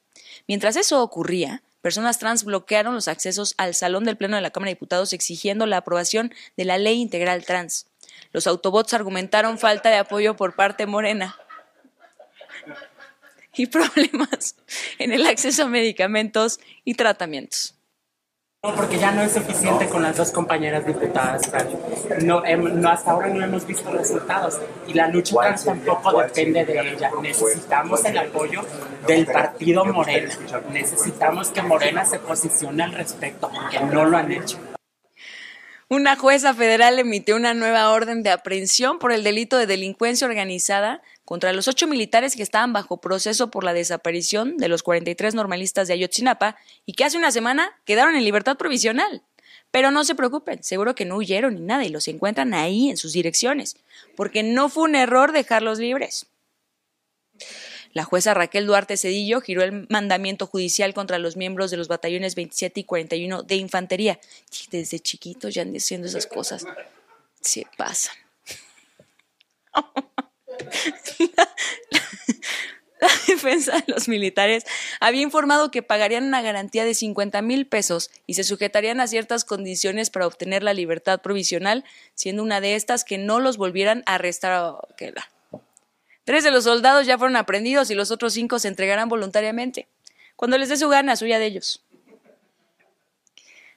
Mientras 0.48 0.76
eso 0.76 1.02
ocurría, 1.02 1.62
personas 1.82 2.18
trans 2.18 2.42
bloquearon 2.44 2.94
los 2.94 3.06
accesos 3.06 3.52
al 3.58 3.74
salón 3.74 4.04
del 4.04 4.16
Pleno 4.16 4.36
de 4.36 4.40
la 4.40 4.50
Cámara 4.50 4.70
de 4.70 4.76
Diputados 4.76 5.12
exigiendo 5.12 5.66
la 5.66 5.76
aprobación 5.76 6.32
de 6.56 6.64
la 6.64 6.78
ley 6.78 7.02
integral 7.02 7.44
trans. 7.44 7.88
Los 8.32 8.46
autobots 8.46 8.94
argumentaron 8.94 9.58
falta 9.58 9.90
de 9.90 9.98
apoyo 9.98 10.36
por 10.36 10.56
parte 10.56 10.86
morena. 10.86 11.36
y 13.54 13.66
problemas 13.66 14.56
en 14.98 15.12
el 15.12 15.26
acceso 15.26 15.64
a 15.64 15.68
medicamentos 15.68 16.60
y 16.86 16.94
tratamientos. 16.94 17.75
No, 18.62 18.74
porque 18.74 18.98
ya 18.98 19.12
no 19.12 19.22
es 19.22 19.32
suficiente 19.32 19.88
con 19.88 20.02
las 20.02 20.16
dos 20.16 20.32
compañeras 20.32 20.84
diputadas, 20.84 21.42
no, 22.22 22.42
no, 22.42 22.88
hasta 22.88 23.12
ahora 23.12 23.28
no 23.28 23.44
hemos 23.44 23.66
visto 23.66 23.92
resultados 23.92 24.58
y 24.88 24.94
la 24.94 25.08
lucha 25.08 25.36
trans 25.36 25.64
tampoco 25.64 26.20
depende 26.20 26.64
de 26.64 26.92
ella. 26.92 27.10
Necesitamos 27.22 28.04
el 28.04 28.18
apoyo 28.18 28.64
del 29.06 29.26
partido 29.26 29.84
Morena. 29.84 30.34
Necesitamos 30.72 31.50
que 31.50 31.62
Morena 31.62 32.04
se 32.04 32.18
posicione 32.18 32.82
al 32.82 32.92
respecto, 32.92 33.50
porque 33.52 33.78
no 33.80 34.04
lo 34.04 34.16
han 34.16 34.32
hecho. 34.32 34.58
Una 35.88 36.16
jueza 36.16 36.52
federal 36.52 36.98
emitió 36.98 37.36
una 37.36 37.54
nueva 37.54 37.90
orden 37.90 38.24
de 38.24 38.30
aprehensión 38.30 38.98
por 38.98 39.12
el 39.12 39.22
delito 39.22 39.56
de 39.56 39.66
delincuencia 39.66 40.26
organizada 40.26 41.00
contra 41.26 41.52
los 41.52 41.66
ocho 41.66 41.88
militares 41.88 42.36
que 42.36 42.42
estaban 42.44 42.72
bajo 42.72 42.98
proceso 42.98 43.50
por 43.50 43.64
la 43.64 43.74
desaparición 43.74 44.56
de 44.58 44.68
los 44.68 44.84
43 44.84 45.34
normalistas 45.34 45.88
de 45.88 45.94
Ayotzinapa 45.94 46.56
y 46.86 46.92
que 46.92 47.04
hace 47.04 47.18
una 47.18 47.32
semana 47.32 47.72
quedaron 47.84 48.14
en 48.14 48.24
libertad 48.24 48.56
provisional. 48.56 49.22
Pero 49.72 49.90
no 49.90 50.04
se 50.04 50.14
preocupen, 50.14 50.62
seguro 50.62 50.94
que 50.94 51.04
no 51.04 51.16
huyeron 51.16 51.56
ni 51.56 51.62
nada 51.62 51.84
y 51.84 51.88
los 51.88 52.06
encuentran 52.06 52.54
ahí 52.54 52.88
en 52.88 52.96
sus 52.96 53.12
direcciones, 53.12 53.76
porque 54.14 54.44
no 54.44 54.68
fue 54.68 54.84
un 54.84 54.94
error 54.94 55.32
dejarlos 55.32 55.80
libres. 55.80 56.28
La 57.92 58.04
jueza 58.04 58.32
Raquel 58.32 58.66
Duarte 58.66 58.96
Cedillo 58.96 59.40
giró 59.40 59.64
el 59.64 59.88
mandamiento 59.90 60.46
judicial 60.46 60.94
contra 60.94 61.18
los 61.18 61.36
miembros 61.36 61.72
de 61.72 61.76
los 61.76 61.88
batallones 61.88 62.36
27 62.36 62.80
y 62.80 62.84
41 62.84 63.42
de 63.42 63.56
infantería. 63.56 64.20
Desde 64.70 65.00
chiquitos 65.00 65.52
ya 65.52 65.62
han 65.62 65.72
diciendo 65.72 66.06
esas 66.06 66.28
cosas. 66.28 66.64
Se 67.40 67.66
pasan. 67.76 68.14
La, 72.98 73.10
defensa 73.28 73.76
de 73.76 73.92
los 73.92 74.08
militares 74.08 74.64
había 75.00 75.20
informado 75.20 75.70
que 75.70 75.82
pagarían 75.82 76.24
una 76.24 76.40
garantía 76.40 76.84
de 76.84 76.94
50 76.94 77.42
mil 77.42 77.66
pesos 77.66 78.10
y 78.26 78.34
se 78.34 78.42
sujetarían 78.42 79.00
a 79.00 79.06
ciertas 79.06 79.44
condiciones 79.44 80.08
para 80.08 80.26
obtener 80.26 80.62
la 80.62 80.72
libertad 80.72 81.20
provisional, 81.20 81.84
siendo 82.14 82.42
una 82.42 82.62
de 82.62 82.74
estas 82.74 83.04
que 83.04 83.18
no 83.18 83.38
los 83.38 83.58
volvieran 83.58 84.02
a 84.06 84.14
arrestar. 84.14 84.78
Tres 86.24 86.42
de 86.42 86.50
los 86.50 86.64
soldados 86.64 87.06
ya 87.06 87.18
fueron 87.18 87.36
aprendidos 87.36 87.90
y 87.90 87.94
los 87.94 88.10
otros 88.10 88.32
cinco 88.32 88.58
se 88.58 88.68
entregarán 88.68 89.10
voluntariamente. 89.10 89.88
Cuando 90.34 90.58
les 90.58 90.68
dé 90.70 90.76
su 90.76 90.88
gana, 90.88 91.16
suya 91.16 91.38
de 91.38 91.46
ellos. 91.46 91.85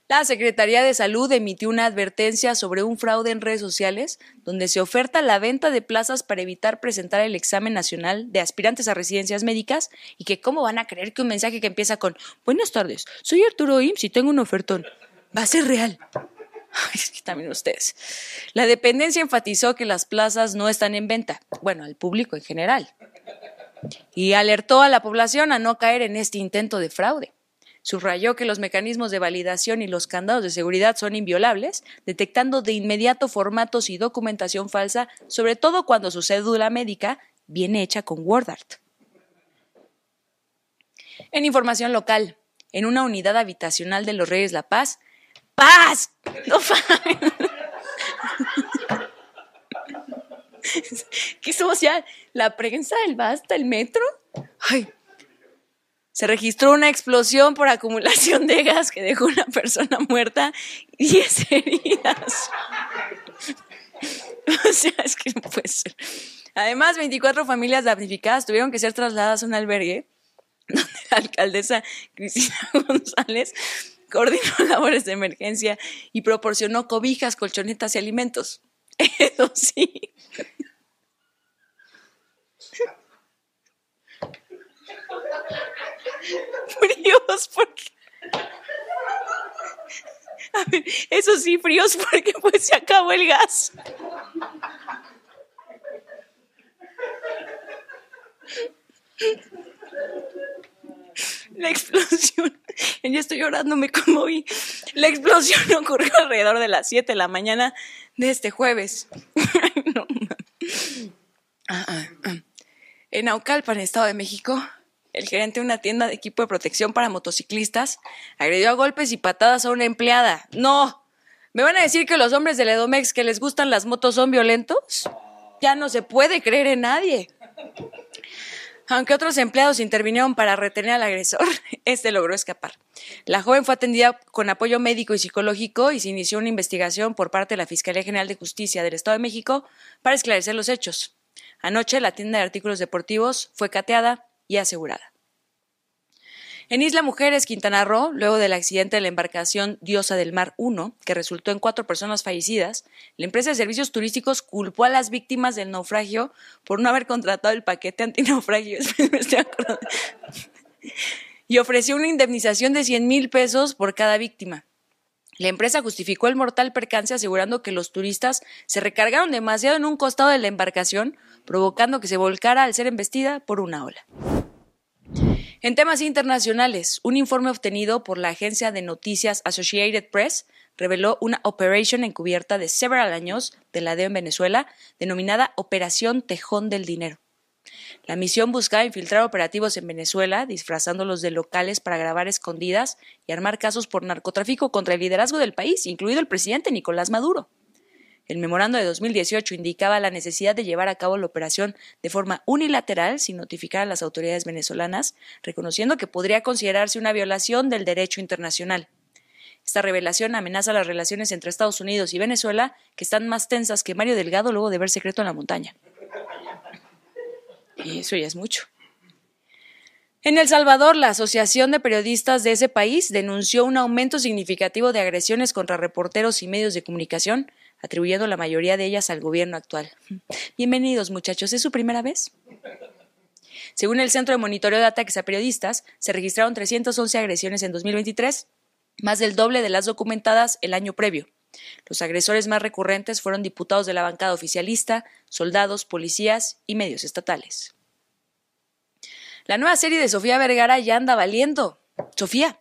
La 0.09 0.25
Secretaría 0.25 0.81
de 0.81 0.95
Salud 0.95 1.31
emitió 1.31 1.69
una 1.69 1.85
advertencia 1.85 2.55
sobre 2.55 2.81
un 2.81 2.97
fraude 2.97 3.29
en 3.29 3.41
redes 3.41 3.61
sociales 3.61 4.17
donde 4.43 4.67
se 4.67 4.81
oferta 4.81 5.21
la 5.21 5.37
venta 5.37 5.69
de 5.69 5.83
plazas 5.83 6.23
para 6.23 6.41
evitar 6.41 6.79
presentar 6.79 7.21
el 7.21 7.35
examen 7.35 7.75
nacional 7.75 8.31
de 8.31 8.39
aspirantes 8.39 8.87
a 8.87 8.95
residencias 8.95 9.43
médicas 9.43 9.91
y 10.17 10.23
que 10.23 10.41
cómo 10.41 10.63
van 10.63 10.79
a 10.79 10.87
creer 10.87 11.13
que 11.13 11.21
un 11.21 11.27
mensaje 11.27 11.61
que 11.61 11.67
empieza 11.67 11.97
con 11.97 12.17
Buenas 12.43 12.71
tardes, 12.71 13.05
soy 13.21 13.43
Arturo 13.43 13.81
Ims 13.81 14.03
y 14.03 14.09
tengo 14.09 14.31
un 14.31 14.39
ofertón. 14.39 14.83
Va 15.37 15.43
a 15.43 15.45
ser 15.45 15.67
real. 15.67 15.99
es 16.95 17.11
que 17.11 17.21
también 17.21 17.51
ustedes. 17.51 17.95
La 18.53 18.65
dependencia 18.65 19.21
enfatizó 19.21 19.75
que 19.75 19.85
las 19.85 20.05
plazas 20.05 20.55
no 20.55 20.69
están 20.69 20.95
en 20.95 21.07
venta, 21.07 21.39
bueno, 21.61 21.83
al 21.83 21.95
público 21.95 22.35
en 22.35 22.41
general, 22.41 22.95
y 24.15 24.33
alertó 24.33 24.81
a 24.81 24.89
la 24.89 25.03
población 25.03 25.51
a 25.51 25.59
no 25.59 25.77
caer 25.77 26.01
en 26.01 26.15
este 26.15 26.39
intento 26.39 26.79
de 26.79 26.89
fraude. 26.89 27.31
Subrayó 27.89 28.35
que 28.35 28.45
los 28.45 28.59
mecanismos 28.59 29.09
de 29.09 29.17
validación 29.17 29.81
y 29.81 29.87
los 29.87 30.05
candados 30.05 30.43
de 30.43 30.51
seguridad 30.51 30.95
son 30.95 31.15
inviolables, 31.15 31.83
detectando 32.05 32.61
de 32.61 32.73
inmediato 32.73 33.27
formatos 33.27 33.89
y 33.89 33.97
documentación 33.97 34.69
falsa, 34.69 35.09
sobre 35.25 35.55
todo 35.55 35.87
cuando 35.87 36.11
su 36.11 36.21
cédula 36.21 36.69
médica 36.69 37.17
viene 37.47 37.81
hecha 37.81 38.03
con 38.03 38.19
WordArt. 38.21 38.75
En 41.31 41.45
información 41.45 41.91
local, 41.91 42.37
en 42.73 42.85
una 42.85 43.01
unidad 43.01 43.35
habitacional 43.35 44.05
de 44.05 44.13
los 44.13 44.29
Reyes 44.29 44.51
La 44.51 44.61
Paz, 44.61 44.99
paz. 45.55 46.13
No 46.45 46.59
¿Qué 51.41 51.53
social? 51.53 52.05
¿La 52.33 52.55
prensa, 52.55 52.95
el 53.07 53.15
basta, 53.15 53.55
el 53.55 53.65
metro? 53.65 54.03
Ay. 54.59 54.87
Se 56.19 56.27
registró 56.27 56.73
una 56.73 56.89
explosión 56.89 57.53
por 57.53 57.69
acumulación 57.69 58.45
de 58.45 58.61
gas 58.63 58.91
que 58.91 59.01
dejó 59.01 59.23
una 59.23 59.45
persona 59.45 59.99
muerta 60.09 60.51
y 60.97 61.11
10 61.11 61.51
heridas. 61.51 62.51
O 64.69 64.73
sea, 64.73 64.93
es 65.03 65.15
que 65.15 65.31
no 65.31 65.41
puede 65.41 65.67
ser. 65.67 65.95
Además, 66.55 66.97
24 66.97 67.45
familias 67.45 67.85
damnificadas 67.85 68.45
tuvieron 68.45 68.71
que 68.71 68.79
ser 68.79 68.91
trasladadas 68.91 69.43
a 69.43 69.45
un 69.45 69.53
albergue 69.53 70.07
donde 70.67 70.89
la 71.11 71.17
alcaldesa 71.17 71.83
Cristina 72.15 72.55
González 72.87 73.53
coordinó 74.11 74.41
labores 74.67 75.05
de 75.05 75.13
emergencia 75.13 75.77
y 76.11 76.21
proporcionó 76.21 76.89
cobijas, 76.89 77.37
colchonetas 77.37 77.95
y 77.95 77.99
alimentos. 77.99 78.61
Eso 78.97 79.51
sí. 79.55 80.13
Fríos 86.79 87.49
porque... 87.53 87.83
A 90.53 90.63
ver, 90.67 90.83
eso 91.09 91.37
sí, 91.37 91.57
fríos 91.57 91.97
porque 91.97 92.33
pues 92.41 92.67
se 92.67 92.75
acabó 92.75 93.11
el 93.11 93.27
gas. 93.27 93.71
La 101.55 101.69
explosión, 101.69 102.57
ya 103.03 103.19
estoy 103.19 103.39
llorando, 103.39 103.75
me 103.75 103.89
conmoví. 103.89 104.45
La 104.93 105.07
explosión 105.07 105.61
ocurrió 105.83 106.11
alrededor 106.17 106.59
de 106.59 106.67
las 106.67 106.87
7 106.89 107.11
de 107.11 107.15
la 107.15 107.27
mañana 107.27 107.73
de 108.17 108.29
este 108.29 108.51
jueves. 108.51 109.07
Ah, 111.71 111.85
ah, 111.87 112.07
ah. 112.25 112.35
En 113.11 113.25
Naucalpan, 113.25 113.79
Estado 113.79 114.07
de 114.07 114.15
México, 114.15 114.59
el 115.19 115.27
gerente 115.27 115.59
de 115.59 115.65
una 115.65 115.79
tienda 115.79 116.07
de 116.07 116.13
equipo 116.13 116.41
de 116.41 116.47
protección 116.47 116.93
para 116.93 117.09
motociclistas 117.09 117.99
agredió 118.37 118.69
a 118.69 118.73
golpes 118.73 119.11
y 119.11 119.17
patadas 119.17 119.65
a 119.65 119.71
una 119.71 119.83
empleada. 119.83 120.47
No, 120.51 121.03
¿me 121.51 121.63
van 121.63 121.75
a 121.75 121.81
decir 121.81 122.05
que 122.05 122.17
los 122.17 122.31
hombres 122.31 122.55
del 122.55 122.69
Edomex 122.69 123.13
que 123.13 123.25
les 123.25 123.41
gustan 123.41 123.69
las 123.69 123.85
motos 123.85 124.15
son 124.15 124.31
violentos? 124.31 125.09
Ya 125.61 125.75
no 125.75 125.89
se 125.89 126.03
puede 126.03 126.41
creer 126.41 126.67
en 126.67 126.81
nadie. 126.81 127.27
Aunque 128.87 129.13
otros 129.13 129.37
empleados 129.37 129.81
intervinieron 129.81 130.35
para 130.35 130.55
retener 130.55 130.91
al 130.91 131.03
agresor, 131.03 131.45
este 131.85 132.11
logró 132.11 132.33
escapar. 132.33 132.79
La 133.25 133.43
joven 133.43 133.65
fue 133.65 133.73
atendida 133.73 134.17
con 134.31 134.49
apoyo 134.49 134.79
médico 134.79 135.13
y 135.13 135.19
psicológico 135.19 135.91
y 135.91 135.99
se 135.99 136.09
inició 136.09 136.37
una 136.37 136.47
investigación 136.47 137.13
por 137.13 137.29
parte 137.29 137.55
de 137.55 137.57
la 137.57 137.67
Fiscalía 137.67 138.03
General 138.03 138.29
de 138.29 138.35
Justicia 138.35 138.83
del 138.83 138.93
Estado 138.93 139.17
de 139.17 139.21
México 139.21 139.65
para 140.01 140.15
esclarecer 140.15 140.55
los 140.55 140.69
hechos. 140.69 141.17
Anoche 141.61 141.99
la 141.99 142.13
tienda 142.13 142.39
de 142.39 142.45
artículos 142.45 142.79
deportivos 142.79 143.51
fue 143.53 143.69
cateada 143.69 144.28
y 144.49 144.57
asegurada. 144.57 145.13
En 146.71 146.83
Isla 146.83 147.01
Mujeres, 147.01 147.47
Quintana 147.47 147.83
Roo, 147.83 148.11
luego 148.13 148.37
del 148.37 148.53
accidente 148.53 148.97
de 148.97 149.01
la 149.01 149.07
embarcación 149.07 149.79
Diosa 149.81 150.15
del 150.15 150.33
Mar 150.33 150.53
1, 150.57 150.93
que 151.03 151.15
resultó 151.15 151.49
en 151.49 151.57
cuatro 151.57 151.87
personas 151.87 152.21
fallecidas, 152.21 152.85
la 153.17 153.25
empresa 153.25 153.49
de 153.49 153.55
servicios 153.55 153.91
turísticos 153.91 154.43
culpó 154.43 154.83
a 154.83 154.89
las 154.89 155.09
víctimas 155.09 155.55
del 155.55 155.71
naufragio 155.71 156.31
por 156.63 156.79
no 156.79 156.89
haber 156.89 157.07
contratado 157.07 157.55
el 157.55 157.63
paquete 157.63 158.03
antinaufragio. 158.03 158.77
y 161.47 161.57
ofreció 161.57 161.95
una 161.95 162.07
indemnización 162.07 162.73
de 162.73 162.83
100 162.83 163.07
mil 163.07 163.31
pesos 163.31 163.73
por 163.73 163.95
cada 163.95 164.19
víctima. 164.19 164.67
La 165.39 165.47
empresa 165.47 165.81
justificó 165.81 166.27
el 166.27 166.35
mortal 166.35 166.71
percance 166.71 167.15
asegurando 167.15 167.63
que 167.63 167.71
los 167.71 167.91
turistas 167.91 168.43
se 168.67 168.79
recargaron 168.79 169.31
demasiado 169.31 169.75
en 169.75 169.85
un 169.85 169.97
costado 169.97 170.29
de 170.29 170.37
la 170.37 170.47
embarcación, 170.47 171.17
provocando 171.45 171.99
que 171.99 172.07
se 172.07 172.17
volcara 172.17 172.63
al 172.63 172.75
ser 172.75 172.85
embestida 172.85 173.39
por 173.39 173.59
una 173.59 173.85
ola. 173.85 174.05
En 175.61 175.75
temas 175.75 175.99
internacionales, 175.99 177.01
un 177.03 177.17
informe 177.17 177.49
obtenido 177.49 178.01
por 178.01 178.17
la 178.17 178.29
agencia 178.29 178.71
de 178.71 178.81
noticias 178.81 179.41
Associated 179.43 180.09
Press 180.09 180.45
reveló 180.77 181.17
una 181.19 181.41
operación 181.43 182.05
encubierta 182.05 182.57
de 182.57 182.69
several 182.69 183.11
años 183.11 183.57
de 183.73 183.81
la 183.81 183.97
DEO 183.97 184.07
en 184.07 184.13
Venezuela, 184.13 184.67
denominada 184.99 185.51
Operación 185.57 186.21
Tejón 186.21 186.69
del 186.69 186.85
Dinero. 186.85 187.19
La 188.05 188.15
misión 188.15 188.53
buscaba 188.53 188.85
infiltrar 188.85 189.23
operativos 189.23 189.75
en 189.75 189.85
Venezuela, 189.85 190.45
disfrazándolos 190.45 191.21
de 191.21 191.31
locales 191.31 191.81
para 191.81 191.97
grabar 191.97 192.29
escondidas 192.29 192.97
y 193.27 193.33
armar 193.33 193.59
casos 193.59 193.85
por 193.85 194.03
narcotráfico 194.03 194.71
contra 194.71 194.93
el 194.93 195.01
liderazgo 195.01 195.39
del 195.39 195.53
país, 195.53 195.85
incluido 195.85 196.21
el 196.21 196.27
presidente 196.29 196.71
Nicolás 196.71 197.09
Maduro. 197.09 197.49
El 198.29 198.37
memorando 198.37 198.77
de 198.77 198.83
2018 198.83 199.55
indicaba 199.55 199.99
la 199.99 200.11
necesidad 200.11 200.55
de 200.55 200.63
llevar 200.63 200.87
a 200.87 200.95
cabo 200.95 201.17
la 201.17 201.25
operación 201.25 201.75
de 202.03 202.11
forma 202.11 202.43
unilateral 202.45 203.19
sin 203.19 203.37
notificar 203.37 203.81
a 203.81 203.85
las 203.85 204.03
autoridades 204.03 204.45
venezolanas, 204.45 205.15
reconociendo 205.41 205.97
que 205.97 206.05
podría 206.05 206.41
considerarse 206.41 206.99
una 206.99 207.11
violación 207.11 207.69
del 207.69 207.85
derecho 207.85 208.21
internacional. 208.21 208.87
Esta 209.65 209.81
revelación 209.81 210.35
amenaza 210.35 210.73
las 210.73 210.85
relaciones 210.85 211.31
entre 211.31 211.49
Estados 211.49 211.81
Unidos 211.81 212.13
y 212.13 212.19
Venezuela, 212.19 212.75
que 212.95 213.03
están 213.03 213.27
más 213.27 213.47
tensas 213.47 213.83
que 213.83 213.95
Mario 213.95 214.15
Delgado 214.15 214.51
luego 214.51 214.69
de 214.69 214.77
ver 214.77 214.91
secreto 214.91 215.23
en 215.23 215.25
la 215.25 215.33
montaña. 215.33 215.75
Y 217.77 217.99
eso 217.99 218.15
ya 218.15 218.27
es 218.27 218.35
mucho. 218.35 218.67
En 220.21 220.37
El 220.37 220.47
Salvador, 220.47 220.95
la 220.95 221.09
Asociación 221.09 221.71
de 221.71 221.79
Periodistas 221.79 222.43
de 222.43 222.51
ese 222.51 222.69
país 222.69 223.09
denunció 223.11 223.65
un 223.65 223.77
aumento 223.77 224.19
significativo 224.19 224.93
de 224.93 224.99
agresiones 224.99 225.51
contra 225.51 225.77
reporteros 225.77 226.43
y 226.43 226.47
medios 226.47 226.75
de 226.75 226.83
comunicación, 226.83 227.51
atribuyendo 227.81 228.27
la 228.27 228.37
mayoría 228.37 228.77
de 228.77 228.85
ellas 228.85 229.09
al 229.09 229.19
gobierno 229.19 229.57
actual. 229.57 229.91
Bienvenidos, 230.57 231.11
muchachos. 231.11 231.53
¿Es 231.53 231.61
su 231.61 231.71
primera 231.71 232.01
vez? 232.01 232.31
Según 233.73 233.99
el 233.99 234.11
Centro 234.11 234.33
de 234.33 234.37
Monitoreo 234.37 234.79
de 234.79 234.85
Ataques 234.85 235.17
a 235.17 235.23
Periodistas, 235.23 235.83
se 235.99 236.13
registraron 236.13 236.53
311 236.53 237.17
agresiones 237.17 237.63
en 237.63 237.71
2023, 237.71 238.47
más 239.01 239.19
del 239.19 239.35
doble 239.35 239.61
de 239.61 239.69
las 239.69 239.85
documentadas 239.85 240.59
el 240.61 240.73
año 240.73 240.93
previo. 240.93 241.27
Los 241.87 242.01
agresores 242.01 242.47
más 242.47 242.61
recurrentes 242.61 243.21
fueron 243.21 243.41
diputados 243.41 243.85
de 243.85 243.93
la 243.93 244.03
bancada 244.03 244.33
oficialista, 244.33 245.05
soldados, 245.29 245.85
policías 245.85 246.59
y 246.67 246.75
medios 246.75 247.03
estatales. 247.03 247.75
La 249.45 249.57
nueva 249.57 249.75
serie 249.77 249.99
de 249.99 250.09
Sofía 250.09 250.37
Vergara 250.37 250.77
ya 250.79 250.95
anda 250.95 251.15
valiendo. 251.15 251.81
Sofía, 252.15 252.59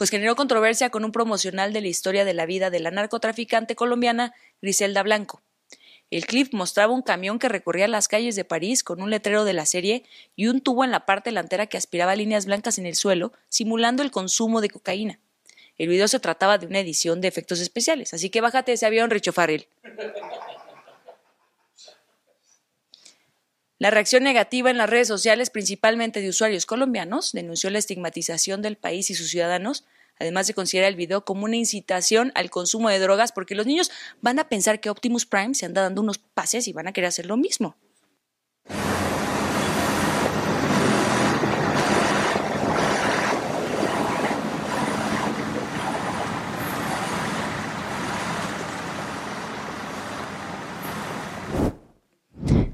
pues 0.00 0.08
generó 0.08 0.34
controversia 0.34 0.88
con 0.88 1.04
un 1.04 1.12
promocional 1.12 1.74
de 1.74 1.82
la 1.82 1.88
historia 1.88 2.24
de 2.24 2.32
la 2.32 2.46
vida 2.46 2.70
de 2.70 2.80
la 2.80 2.90
narcotraficante 2.90 3.76
colombiana 3.76 4.32
Griselda 4.62 5.02
Blanco. 5.02 5.42
El 6.10 6.24
clip 6.24 6.54
mostraba 6.54 6.94
un 6.94 7.02
camión 7.02 7.38
que 7.38 7.50
recorría 7.50 7.86
las 7.86 8.08
calles 8.08 8.34
de 8.34 8.46
París 8.46 8.82
con 8.82 9.02
un 9.02 9.10
letrero 9.10 9.44
de 9.44 9.52
la 9.52 9.66
serie 9.66 10.04
y 10.36 10.46
un 10.46 10.62
tubo 10.62 10.84
en 10.84 10.90
la 10.90 11.04
parte 11.04 11.28
delantera 11.28 11.66
que 11.66 11.76
aspiraba 11.76 12.16
líneas 12.16 12.46
blancas 12.46 12.78
en 12.78 12.86
el 12.86 12.94
suelo, 12.94 13.34
simulando 13.50 14.02
el 14.02 14.10
consumo 14.10 14.62
de 14.62 14.70
cocaína. 14.70 15.20
El 15.76 15.88
video 15.88 16.08
se 16.08 16.18
trataba 16.18 16.56
de 16.56 16.66
una 16.66 16.78
edición 16.78 17.20
de 17.20 17.28
efectos 17.28 17.60
especiales, 17.60 18.14
así 18.14 18.30
que 18.30 18.40
bájate 18.40 18.72
ese 18.72 18.86
avión, 18.86 19.10
Richo 19.10 19.34
Farrell. 19.34 19.68
La 23.80 23.90
reacción 23.90 24.22
negativa 24.22 24.70
en 24.70 24.76
las 24.76 24.90
redes 24.90 25.08
sociales, 25.08 25.48
principalmente 25.48 26.20
de 26.20 26.28
usuarios 26.28 26.66
colombianos, 26.66 27.32
denunció 27.32 27.70
la 27.70 27.78
estigmatización 27.78 28.60
del 28.60 28.76
país 28.76 29.08
y 29.08 29.14
sus 29.14 29.30
ciudadanos, 29.30 29.86
además 30.20 30.46
de 30.46 30.54
considerar 30.54 30.90
el 30.90 30.96
video 30.96 31.24
como 31.24 31.44
una 31.44 31.56
incitación 31.56 32.30
al 32.34 32.50
consumo 32.50 32.90
de 32.90 32.98
drogas, 32.98 33.32
porque 33.32 33.54
los 33.54 33.66
niños 33.66 33.90
van 34.20 34.38
a 34.38 34.48
pensar 34.48 34.80
que 34.80 34.90
Optimus 34.90 35.26
Prime 35.26 35.54
se 35.54 35.66
anda 35.66 35.82
dando 35.82 36.02
unos 36.02 36.18
pases 36.18 36.68
y 36.68 36.72
van 36.72 36.86
a 36.86 36.92
querer 36.92 37.08
hacer 37.08 37.26
lo 37.26 37.36
mismo. 37.36 37.76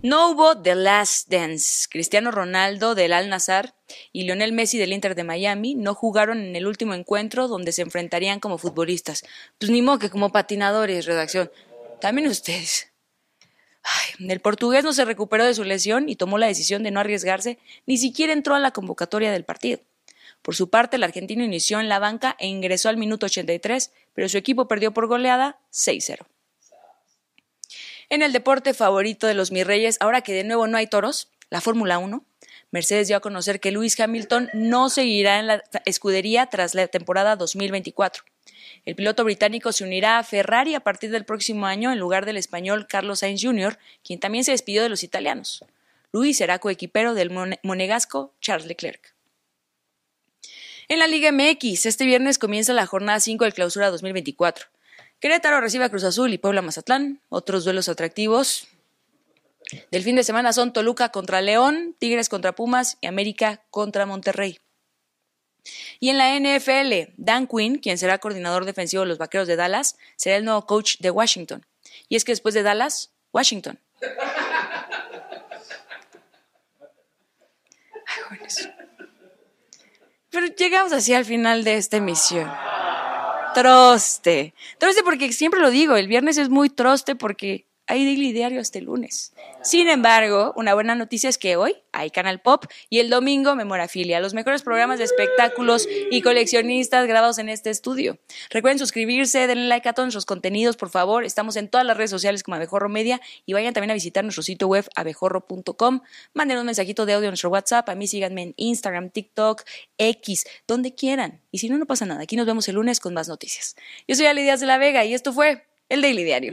No 0.08 0.30
hubo 0.30 0.56
The 0.56 0.76
Last 0.76 1.28
Dance. 1.28 1.88
Cristiano 1.90 2.30
Ronaldo 2.30 2.94
del 2.94 3.12
Al 3.12 3.28
Nazar 3.28 3.74
y 4.12 4.22
Lionel 4.22 4.52
Messi 4.52 4.78
del 4.78 4.92
Inter 4.92 5.16
de 5.16 5.24
Miami 5.24 5.74
no 5.74 5.96
jugaron 5.96 6.38
en 6.38 6.54
el 6.54 6.68
último 6.68 6.94
encuentro 6.94 7.48
donde 7.48 7.72
se 7.72 7.82
enfrentarían 7.82 8.38
como 8.38 8.56
futbolistas. 8.56 9.24
Pues 9.58 9.68
ni 9.72 9.82
modo 9.82 9.98
que 9.98 10.08
como 10.08 10.30
patinadores, 10.30 11.06
redacción. 11.06 11.50
También 12.00 12.28
ustedes. 12.28 12.92
el 14.20 14.38
portugués 14.38 14.84
no 14.84 14.92
se 14.92 15.04
recuperó 15.04 15.44
de 15.44 15.54
su 15.54 15.64
lesión 15.64 16.08
y 16.08 16.14
tomó 16.14 16.38
la 16.38 16.46
decisión 16.46 16.84
de 16.84 16.92
no 16.92 17.00
arriesgarse, 17.00 17.58
ni 17.84 17.96
siquiera 17.96 18.32
entró 18.32 18.54
a 18.54 18.60
la 18.60 18.70
convocatoria 18.70 19.32
del 19.32 19.44
partido. 19.44 19.80
Por 20.40 20.54
su 20.54 20.70
parte, 20.70 20.98
el 20.98 21.02
argentino 21.02 21.42
inició 21.42 21.80
en 21.80 21.88
la 21.88 21.98
banca 21.98 22.36
e 22.38 22.46
ingresó 22.46 22.90
al 22.90 22.96
minuto 22.96 23.26
83, 23.26 23.90
pero 24.14 24.28
su 24.28 24.38
equipo 24.38 24.68
perdió 24.68 24.94
por 24.94 25.08
goleada 25.08 25.58
6-0. 25.72 26.26
En 28.08 28.22
el 28.22 28.32
deporte 28.32 28.72
favorito 28.72 29.26
de 29.26 29.34
los 29.34 29.50
Mirreyes, 29.50 29.96
ahora 30.00 30.20
que 30.20 30.32
de 30.32 30.44
nuevo 30.44 30.68
no 30.68 30.78
hay 30.78 30.86
toros, 30.86 31.32
la 31.50 31.60
Fórmula 31.60 31.98
1, 31.98 32.24
Mercedes 32.70 33.08
dio 33.08 33.16
a 33.16 33.20
conocer 33.20 33.58
que 33.58 33.72
Lewis 33.72 33.98
Hamilton 33.98 34.48
no 34.54 34.90
seguirá 34.90 35.38
en 35.38 35.46
la 35.48 35.64
escudería 35.84 36.46
tras 36.46 36.74
la 36.74 36.86
temporada 36.86 37.34
2024. 37.34 38.24
El 38.84 38.94
piloto 38.94 39.24
británico 39.24 39.72
se 39.72 39.82
unirá 39.82 40.18
a 40.18 40.24
Ferrari 40.24 40.74
a 40.74 40.80
partir 40.80 41.10
del 41.10 41.24
próximo 41.24 41.66
año 41.66 41.90
en 41.90 41.98
lugar 41.98 42.26
del 42.26 42.36
español 42.36 42.86
Carlos 42.88 43.20
Sainz 43.20 43.42
Jr., 43.42 43.78
quien 44.04 44.20
también 44.20 44.44
se 44.44 44.52
despidió 44.52 44.82
de 44.82 44.88
los 44.88 45.02
italianos. 45.02 45.64
Luis 46.12 46.36
será 46.36 46.60
coequipero 46.60 47.14
del 47.14 47.32
monegasco 47.62 48.32
Charles 48.40 48.66
Leclerc. 48.66 49.14
En 50.88 51.00
la 51.00 51.08
Liga 51.08 51.32
MX, 51.32 51.86
este 51.86 52.04
viernes 52.04 52.38
comienza 52.38 52.72
la 52.72 52.86
jornada 52.86 53.18
5 53.18 53.42
del 53.42 53.54
clausura 53.54 53.90
2024. 53.90 54.66
Querétaro 55.20 55.60
recibe 55.60 55.84
a 55.84 55.88
Cruz 55.88 56.04
Azul 56.04 56.32
y 56.32 56.38
Puebla 56.38 56.62
Mazatlán. 56.62 57.22
Otros 57.28 57.64
duelos 57.64 57.88
atractivos 57.88 58.68
del 59.90 60.02
fin 60.02 60.16
de 60.16 60.24
semana 60.24 60.52
son 60.52 60.72
Toluca 60.72 61.08
contra 61.10 61.40
León, 61.40 61.96
Tigres 61.98 62.28
contra 62.28 62.54
Pumas 62.54 62.98
y 63.00 63.06
América 63.06 63.64
contra 63.70 64.06
Monterrey. 64.06 64.60
Y 65.98 66.10
en 66.10 66.18
la 66.18 66.38
NFL, 66.38 67.14
Dan 67.16 67.48
Quinn, 67.48 67.78
quien 67.78 67.98
será 67.98 68.18
coordinador 68.18 68.66
defensivo 68.66 69.02
de 69.02 69.08
los 69.08 69.18
Vaqueros 69.18 69.48
de 69.48 69.56
Dallas, 69.56 69.96
será 70.16 70.36
el 70.36 70.44
nuevo 70.44 70.64
coach 70.66 70.98
de 71.00 71.10
Washington. 71.10 71.66
Y 72.08 72.14
es 72.14 72.24
que 72.24 72.30
después 72.32 72.54
de 72.54 72.62
Dallas, 72.62 73.10
Washington. 73.32 73.80
Pero 80.30 80.46
llegamos 80.48 80.92
así 80.92 81.14
al 81.14 81.24
final 81.24 81.64
de 81.64 81.76
esta 81.76 81.96
emisión 81.96 82.48
troste. 83.56 84.52
Troste 84.78 85.02
porque 85.02 85.32
siempre 85.32 85.60
lo 85.60 85.70
digo, 85.70 85.96
el 85.96 86.08
viernes 86.08 86.36
es 86.36 86.50
muy 86.50 86.68
troste 86.68 87.16
porque 87.16 87.65
hay 87.86 88.04
daily 88.04 88.32
diario 88.32 88.60
el 88.60 88.84
lunes. 88.84 89.32
Sin 89.62 89.88
embargo, 89.88 90.52
una 90.56 90.74
buena 90.74 90.94
noticia 90.94 91.30
es 91.30 91.38
que 91.38 91.56
hoy 91.56 91.74
hay 91.92 92.10
Canal 92.10 92.40
Pop 92.40 92.64
y 92.90 92.98
el 92.98 93.10
domingo 93.10 93.54
Memorafilia, 93.54 94.20
los 94.20 94.34
mejores 94.34 94.62
programas 94.62 94.98
de 94.98 95.04
espectáculos 95.04 95.88
y 96.10 96.20
coleccionistas 96.20 97.06
grabados 97.06 97.38
en 97.38 97.48
este 97.48 97.70
estudio. 97.70 98.18
Recuerden 98.50 98.78
suscribirse, 98.78 99.46
denle 99.46 99.68
like 99.68 99.88
a 99.88 99.92
todos 99.92 100.06
nuestros 100.06 100.26
contenidos, 100.26 100.76
por 100.76 100.90
favor. 100.90 101.24
Estamos 101.24 101.56
en 101.56 101.68
todas 101.68 101.86
las 101.86 101.96
redes 101.96 102.10
sociales 102.10 102.42
como 102.42 102.56
Abejorro 102.56 102.88
Media 102.88 103.20
y 103.44 103.52
vayan 103.52 103.72
también 103.72 103.92
a 103.92 103.94
visitar 103.94 104.24
nuestro 104.24 104.42
sitio 104.42 104.66
web 104.66 104.88
abejorro.com. 104.96 106.00
Manden 106.34 106.58
un 106.58 106.66
mensajito 106.66 107.06
de 107.06 107.14
audio 107.14 107.28
a 107.28 107.30
nuestro 107.30 107.50
WhatsApp. 107.50 107.88
A 107.88 107.94
mí 107.94 108.08
síganme 108.08 108.42
en 108.42 108.54
Instagram, 108.56 109.10
TikTok, 109.10 109.62
X, 109.98 110.44
donde 110.66 110.94
quieran. 110.94 111.40
Y 111.52 111.58
si 111.58 111.68
no, 111.68 111.78
no 111.78 111.86
pasa 111.86 112.04
nada. 112.04 112.22
Aquí 112.22 112.36
nos 112.36 112.46
vemos 112.46 112.68
el 112.68 112.74
lunes 112.74 113.00
con 113.00 113.14
más 113.14 113.28
noticias. 113.28 113.76
Yo 114.08 114.16
soy 114.16 114.26
Ali 114.26 114.42
Díaz 114.42 114.60
de 114.60 114.66
la 114.66 114.78
Vega 114.78 115.04
y 115.04 115.14
esto 115.14 115.32
fue 115.32 115.64
el 115.88 116.02
Daily 116.02 116.24
Diario. 116.24 116.52